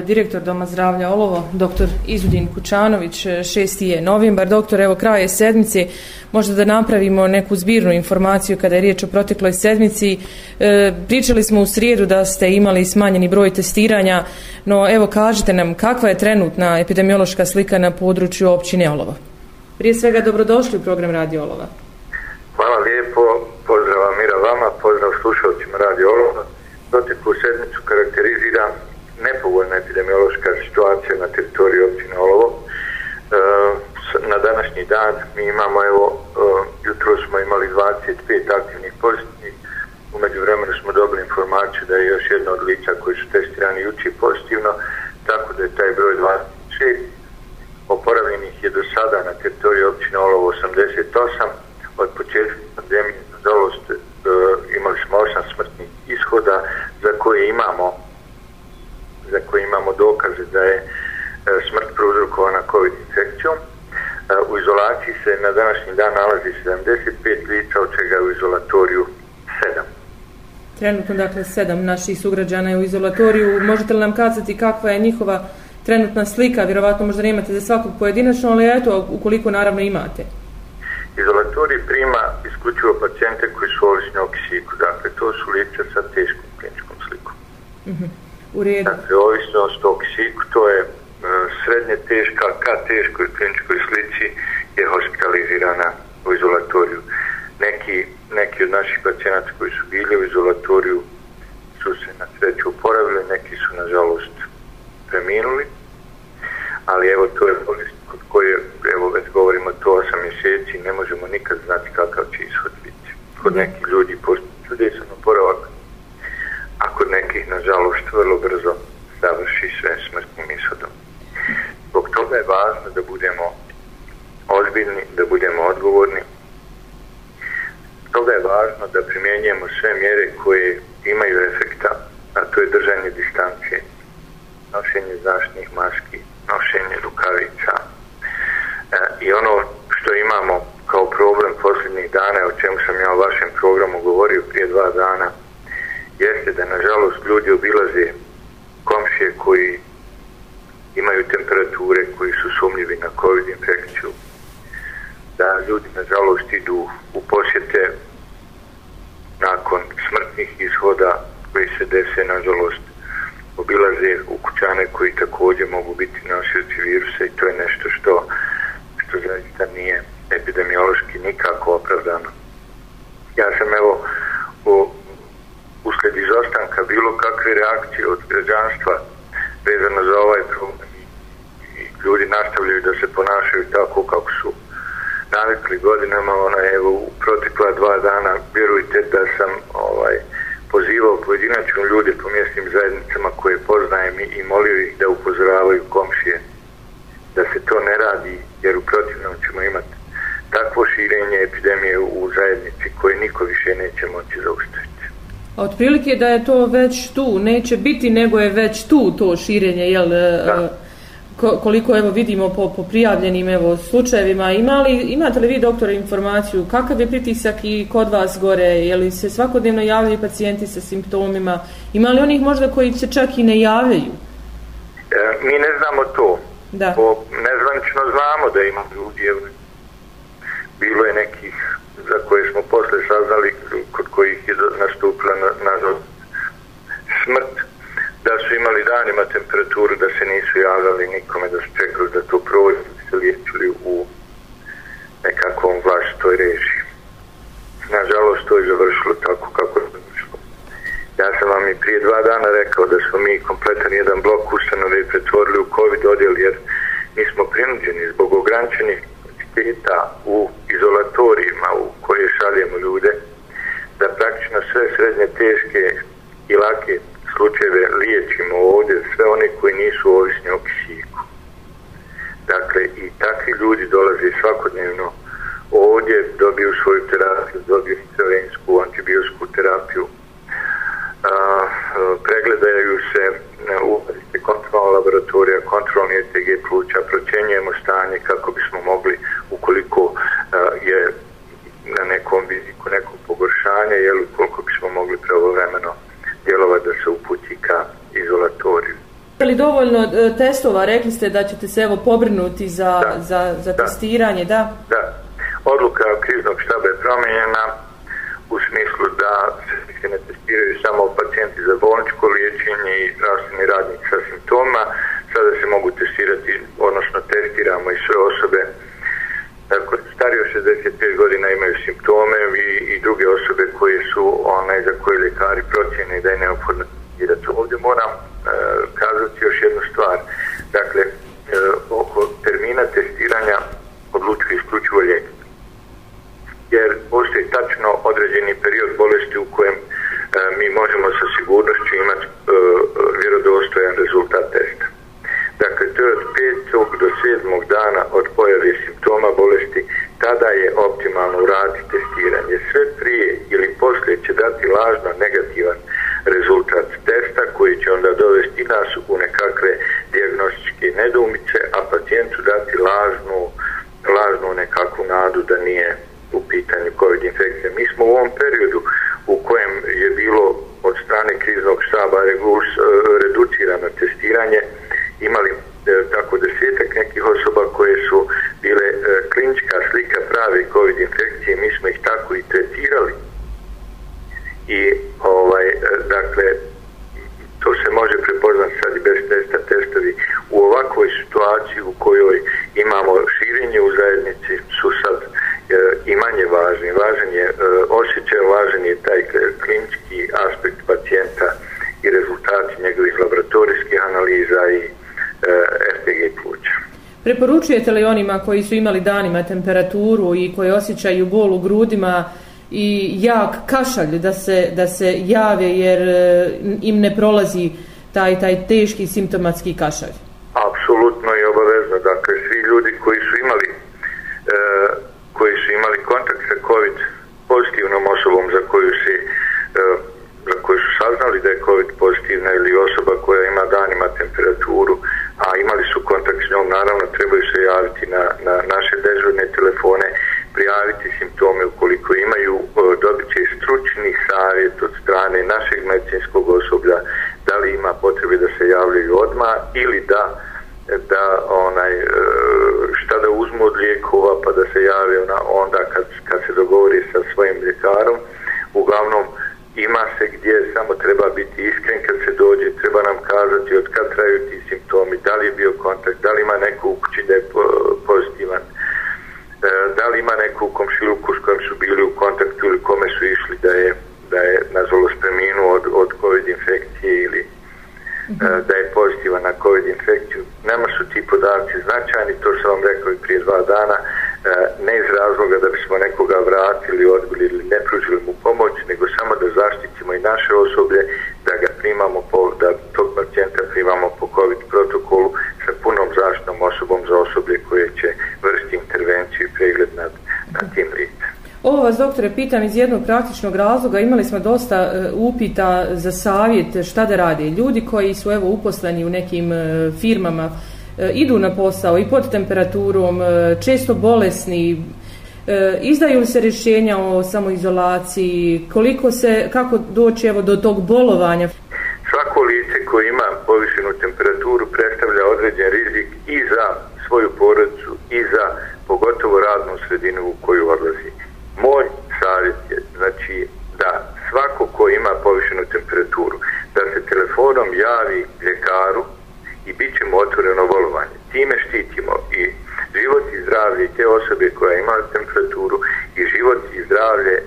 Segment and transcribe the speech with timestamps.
[0.00, 3.84] Direktor Doma zdravlja Olovo, doktor Izudin Kučanović, 6.
[3.84, 4.48] je novembar.
[4.48, 5.86] Doktor, evo kraje sedmice,
[6.32, 10.18] možda da napravimo neku zbirnu informaciju kada je riječ o protekloj sedmici.
[10.60, 14.24] E, pričali smo u srijedu da ste imali smanjeni broj testiranja,
[14.64, 19.14] no evo kažite nam kakva je trenutna epidemiološka slika na području općine Olovo.
[19.78, 21.66] Prije svega dobrodošli u program Radio Olova.
[22.56, 23.20] Hvala lijepo,
[23.66, 26.44] pozdrav Mira vama, pozdrav slušalcima Radio Olova.
[26.90, 32.48] Proteklu sedmicu karakterizira nepovoljna epidemiološka situacija na teritoriji općine Olovo.
[32.58, 33.36] E,
[34.30, 36.18] na današnji dan mi imamo, evo, e,
[36.88, 39.54] jutro smo imali 25 aktivnih pozitivnih,
[40.14, 44.10] umeđu vremenu smo dobili informaciju da je još jedno od lica koji su testirani juči
[44.20, 44.70] pozitivno,
[45.26, 46.96] tako da je taj broj 26.
[47.88, 51.48] Oporavljenih je do sada na teritoriji općine Olovo 88,
[51.98, 53.96] od početka pandemije, nažalost, e,
[54.76, 56.62] imali smo 8 smrtnih ishoda
[57.02, 58.01] za koje imamo
[59.30, 60.84] za koje imamo dokaze da je e,
[61.68, 63.56] smrt prouzrokovana COVID infekcijom.
[63.56, 63.62] E,
[64.50, 69.06] u izolaciji se na današnji dan nalazi 75 lica, od čega je u izolatoriju
[69.62, 69.82] 7.
[70.78, 73.60] Trenutno, dakle, sedam naših sugrađana je u izolatoriju.
[73.60, 75.44] Možete li nam kazati kakva je njihova
[75.86, 76.64] trenutna slika?
[76.64, 80.22] Vjerovatno možda nemate za svakog pojedinačno, ali eto, ukoliko naravno imate.
[81.22, 84.72] Izolatorij prima isključivo pacijente koji su ovisni o kisiku.
[84.76, 87.34] Dakle, to su lice sa teškom kliničkom slikom.
[87.86, 88.21] Uh -huh.
[88.54, 88.90] U redu.
[88.90, 90.88] Dakle, ovisnost o kisiku, to je uh,
[91.64, 94.24] srednje teška, ka teškoj kliničkoj slici
[94.76, 95.88] je hospitalizirana
[96.26, 97.00] u izolatoriju.
[97.60, 101.02] Neki, neki od naših pacijenata koji su bili u izolatoriju
[101.82, 104.36] su se na sreću uporavili, neki su nažalost
[105.08, 105.64] preminuli,
[106.86, 108.54] ali evo to je bolest kod koje,
[108.94, 113.08] evo već govorimo to 8 mjeseci, ne možemo nikad znati kakav će ishod biti.
[113.42, 115.71] Kod nekih ljudi postoji čudesan oporavak,
[117.12, 118.74] nekih, nažalost, vrlo brzo
[119.20, 120.92] završi sve smrtnim ishodom.
[121.88, 123.46] Zbog toga je važno da budemo
[124.48, 126.22] ozbiljni, da budemo odgovorni.
[128.12, 131.90] Toga je važno da primjenjujemo sve mjere koje imaju efekta,
[132.34, 133.78] a to je držanje distancije,
[134.72, 136.18] nošenje zaštnih maski,
[136.52, 137.72] nošenje rukavica.
[137.82, 139.54] E, I ono
[139.96, 140.54] što imamo
[140.86, 145.30] kao problem posljednjih dana, o čemu sam ja u vašem programu govorio prije dva dana,
[146.18, 148.12] jeste da nažalost ljudi obilaze
[148.84, 149.80] komšije koji
[150.96, 154.10] imaju temperature, koji su sumljivi na COVID infekciju,
[155.38, 157.92] da ljudi nažalost idu u posjete
[159.40, 162.82] nakon smrtnih ishoda koji se dese nažalost
[163.56, 168.28] obilaze u kućane koji također mogu biti nosioci virusa i to je nešto što
[169.02, 172.30] što zaista nije epidemiološki nikako opravdano.
[173.36, 173.91] Ja sam evo
[176.92, 178.94] bilo kakve reakcije od građanstva
[179.66, 181.02] vezano za ovaj problem i,
[181.80, 184.52] i ljudi nastavljaju da se ponašaju tako kako su
[185.36, 190.16] navikli godinama, ona evo u protekla dva dana, vjerujte da sam ovaj,
[190.72, 196.40] pozivao pojedinačno ljude po mjesnim zajednicama koje poznajem i molio ih da upozoravaju komšije
[197.36, 199.94] da se to ne radi jer u protivnom ćemo imati
[200.50, 204.31] takvo širenje epidemije u zajednici koje niko više neće moći.
[205.56, 209.82] A otprilike da je to već tu, neće biti nego je već tu to širenje,
[209.82, 210.08] jel?
[210.08, 210.68] Da.
[211.62, 217.00] koliko evo vidimo po, po prijavljenim evo slučajevima imali imate li vi doktore informaciju kakav
[217.00, 221.60] je pritisak i kod vas gore je li se svakodnevno javljaju pacijenti sa simptomima
[221.92, 224.12] ima li onih možda koji se čak i ne javljaju
[225.10, 226.38] e, mi ne znamo to
[226.72, 226.92] da.
[226.96, 229.40] po nezvanično znamo da ima ljudi evo,
[230.80, 231.71] bilo je nekih
[232.12, 233.54] za koje smo posle saznali
[233.92, 235.34] kod kojih je nastupila
[235.64, 235.74] na,
[237.24, 237.54] smrt
[238.24, 242.38] da su imali danima temperaturu da se nisu javljali nikome da su čekali da to
[242.38, 244.06] prođe da se liječili u
[245.24, 246.82] nekakvom vlastitoj režiji.
[247.96, 250.36] Nažalost to je završilo tako kako je završilo.
[251.20, 255.08] Ja sam vam i prije dva dana rekao da smo mi kompletan jedan blok ustanove
[255.08, 256.54] pretvorili u COVID odjel jer
[257.16, 259.00] mi smo prinuđeni zbog ograničenih
[259.54, 263.12] kapaciteta u izolatorijima u koje šaljemo ljude
[263.98, 266.00] da praktično sve srednje teške
[266.48, 266.98] i lake
[267.36, 271.20] slučajeve liječimo ovdje sve one koji nisu ovisni o kisiku.
[272.46, 275.12] Dakle, i takvi ljudi dolaze svakodnevno
[275.70, 280.06] ovdje, dobiju svoju terapiju, dobiju intravensku, antibiosku terapiju,
[281.22, 281.66] a,
[282.24, 284.00] pregledaju se e, u
[284.42, 289.18] kontrolna laboratorija, kontrolni ETG pluća, procjenjujemo stanje kako bismo mogli,
[289.56, 290.14] ukoliko
[290.52, 290.56] a,
[290.88, 290.98] je
[291.96, 295.92] na nekom viziku nekog pogoršanja, jel, ukoliko bismo mogli pravovremeno
[296.44, 297.84] djelovati da se uputi ka
[298.24, 298.96] izolatoriju.
[299.40, 300.84] Je li dovoljno e, testova?
[300.84, 303.20] Rekli ste da ćete se evo pobrinuti za, Da.
[303.30, 303.84] za, za Da.
[303.84, 304.60] testiranje, da?
[304.88, 305.02] Da,
[305.64, 307.64] odluka kriznog štaba je promijenjena
[308.50, 309.32] u smislu da
[310.00, 314.82] se ne testiraju samo pacijenti za bolničko liječenje i zdravstveni radnik sa simptoma,
[315.32, 316.52] sada se mogu testirati,
[316.88, 318.60] odnosno testiramo i sve osobe
[321.12, 326.20] 65 godina imaju simptome i, i druge osobe koje su onaj za koje lekari procjene
[326.20, 327.46] da je neophodno testirati.
[327.56, 328.18] Ovdje moram e,
[328.94, 330.18] kazati još jednu stvar.
[330.72, 331.10] Dakle, e,
[331.90, 333.58] oko termina testiranja
[334.12, 335.24] odlučuje isključivo lijek.
[336.70, 339.80] Jer postoji tačno određeni period bolesti u kojem e,
[340.58, 342.30] mi možemo sa sigurnošću imati e,
[343.20, 344.86] vjerodostojan rezultat testa.
[345.58, 346.24] Dakle, to je od
[346.72, 347.00] 5.
[347.00, 349.80] do sedmog dana od pojave simptoma bolesti,
[350.24, 352.56] tada je optimalno uraditi testiranje.
[352.70, 355.78] Sve prije ili poslije će dati lažno negativan
[356.24, 359.72] rezultat testa koji će onda dovesti nas u nekakve
[360.12, 363.40] diagnostičke nedoumice, a pacijentu dati lažnu,
[364.16, 365.96] lažnu nekakvu nadu da nije
[366.32, 367.70] u pitanju COVID infekcija.
[367.76, 368.80] Mi smo u ovom periodu
[369.26, 369.72] u kojem
[370.02, 370.44] je bilo
[370.82, 372.34] od strane kriznog štaba e,
[373.22, 374.60] reducirano testiranje,
[375.20, 375.54] imali e,
[376.14, 378.28] tako desetak nekih osoba koje su
[378.62, 378.94] bile e,
[379.32, 383.12] klinička slika prave COVID infekcije, mi smo ih tako i tretirali.
[384.68, 384.80] I
[385.20, 385.76] ovaj, e,
[386.08, 386.44] dakle,
[387.62, 390.16] to se može prepoznati sad i bez testa testovi
[390.50, 392.42] u ovakvoj situaciji u kojoj
[392.74, 395.28] imamo širenje u zajednici su sad e,
[396.10, 396.90] i manje važni.
[397.02, 397.52] Važan je e,
[398.00, 399.20] osjećaj, važan je taj
[399.64, 401.48] klinički aspekt pacijenta
[402.02, 404.90] i rezultati njegovih laboratorijskih analiza i e,
[405.96, 406.76] FPG pluća.
[407.24, 412.24] Preporučujete li onima koji su imali danima temperaturu i koji osjećaju bol u grudima
[412.70, 416.50] i jak kašalj da se, da se jave jer e,
[416.82, 417.70] im ne prolazi
[418.12, 420.16] taj, taj teški simptomatski kašalj?
[420.54, 421.96] Apsolutno i obavezno.
[422.10, 424.58] Dakle, svi ljudi koji su imali e,
[425.32, 426.96] koji su imali kontakt sa COVID
[427.48, 429.14] pozitivnom osobom za koju se
[429.80, 430.12] e,
[430.46, 434.94] za koju su saznali da je COVID pozitivna ili osoba koja ima danima temperaturu,
[435.46, 440.06] a imali su kontakt s njom, naravno trebaju se javiti na, na naše dežurne telefone,
[440.54, 442.66] prijaviti simptome ukoliko imaju, e,
[443.04, 446.98] dobit će stručni savjet od strane našeg medicinskog osoblja
[447.46, 450.22] da li ima potrebe da se javljaju odmah ili da
[451.08, 452.06] da onaj e,
[452.92, 457.02] šta da uzmu od lijekova pa da se jave ona onda kad, kad se dogovori
[457.12, 458.18] sa svojim ljekarom.
[458.74, 459.24] Uglavnom
[459.76, 462.76] ima se gdje samo treba biti iskren kad se dođe.
[462.80, 466.42] Treba nam kazati od kad traju ti simptomi da li je bio kontakt da li
[466.42, 467.44] ima neko u kući da je
[468.06, 468.68] pozitivan e,
[469.96, 473.24] da li ima neko u komšiluku s kojim su bili u kontaktu ili kome su
[473.24, 473.94] išli da je
[474.30, 477.46] da je nažalost preminuo od, od covid infekcije ili e,
[478.68, 480.42] da je pozitivan na COVID infekciju.
[481.32, 484.04] Nama podaci značajni, to sam vam rekao i prije dva dana, e,
[484.86, 489.32] ne iz razloga da bismo nekoga vratili, odbili ili ne pružili mu pomoć, nego samo
[489.40, 491.00] da zaštitimo i naše osoblje,
[491.46, 495.30] da ga primamo, po, da tog pacijenta primamo po COVID protokolu
[495.64, 498.08] sa punom zaštitnom osobom za osoblje koje će
[498.44, 500.12] vršiti intervenciju i pregled nad,
[500.54, 501.30] nad tim licem.
[501.62, 504.00] Ovo vas, doktore, pitam iz jednog praktičnog razloga.
[504.00, 507.44] Imali smo dosta e, upita za savjet šta da rade.
[507.44, 510.50] Ljudi koji su evo uposleni u nekim e, firmama
[510.98, 514.84] E, idu na posao i pod temperaturom, e, često bolesni,
[515.46, 521.48] e, izdaju li se rješenja o samoizolaciji, koliko se, kako doći evo do tog bolovanja?
[522.10, 526.66] Svako lice koje ima povišenu temperaturu predstavlja određen rizik i za
[527.06, 528.44] svoju porodicu i za
[528.86, 531.10] pogotovo radnu sredinu u koju odlazi.
[531.62, 531.84] Moj
[532.20, 536.36] savjet je znači da svako ko ima povišenu temperaturu
[536.74, 539.04] da se telefonom javi ljekaru
[539.72, 541.16] i bit ćemo otvoreno bolovanje.
[541.32, 542.42] Time štitimo i
[543.00, 545.80] život i zdravlje te osobe koja ima temperaturu
[546.16, 547.42] i život i zdravlje e,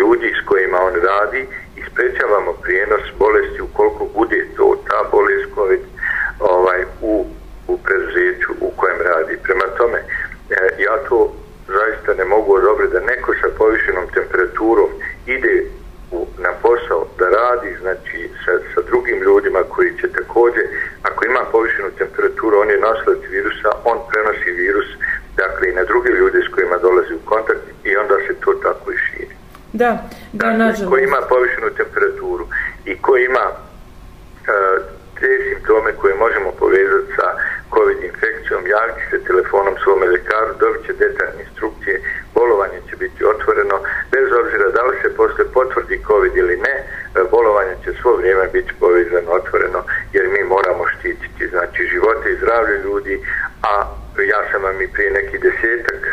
[0.00, 5.80] ljudi s kojima on radi i sprečavamo prijenos bolesti ukoliko bude to ta bolest COVID
[6.40, 7.26] ovaj, u,
[7.68, 9.38] u preduzeću u kojem radi.
[9.42, 11.32] Prema tome, e, ja to
[11.66, 14.90] zaista ne mogu odobriti da neko sa povišenom temperaturom
[15.26, 15.64] ide
[16.12, 20.64] u, na posao da radi znači sa, sa drugim ljudima koji će također
[21.02, 23.18] ako ima povišenu temperaturu on je nosilac
[23.62, 24.86] virusa on prenosi virus
[25.36, 28.92] dakle i na druge ljude s kojima dolazi u kontakt i onda se to tako
[28.92, 29.34] i širi
[29.72, 29.98] Da, da,
[30.32, 30.90] dakle, nažalost.
[30.90, 32.46] ko ima povišenu temperaturu
[32.84, 33.56] i ko ima e,
[35.20, 37.26] te simptome koje možemo povezati sa
[37.74, 41.94] COVID infekcijom, javiti se telefonom svome ljekaru, dobit će detaljne instrukcije,
[42.34, 43.76] bolovanje će biti otvoreno,
[44.14, 46.86] bez obzira da li se posle potvrdi COVID ili ne, e,
[47.30, 49.80] bolovanje će svo vrijeme biti povezano otvoreno,
[50.12, 51.32] jer mi moramo štititi
[51.92, 53.14] živote i zdravlje ljudi,
[53.74, 53.76] a
[54.32, 56.12] ja sam vam i prije neki desetak e,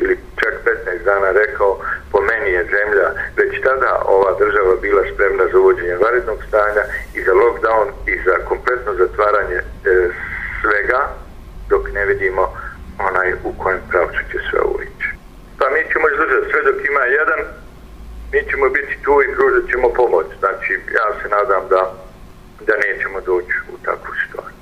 [0.00, 1.80] ili čak 15 dana rekao,
[2.12, 6.84] po meni je zemlja već tada ova država bila spremna za uvođenje varednog stanja
[7.14, 9.64] i za lockdown i za kompletno zatvaranje e,
[10.60, 11.00] svega
[11.68, 12.44] dok ne vidimo
[13.08, 15.08] onaj u kojem pravcu će sve ovo ići.
[15.58, 17.40] Pa mi ćemo izdržati sve dok ima jedan,
[18.32, 20.26] mi ćemo biti tu i pružat ćemo pomoć.
[20.38, 21.82] Znači, ja se nadam da,
[22.66, 24.53] da nećemo doći u takvu situaciju.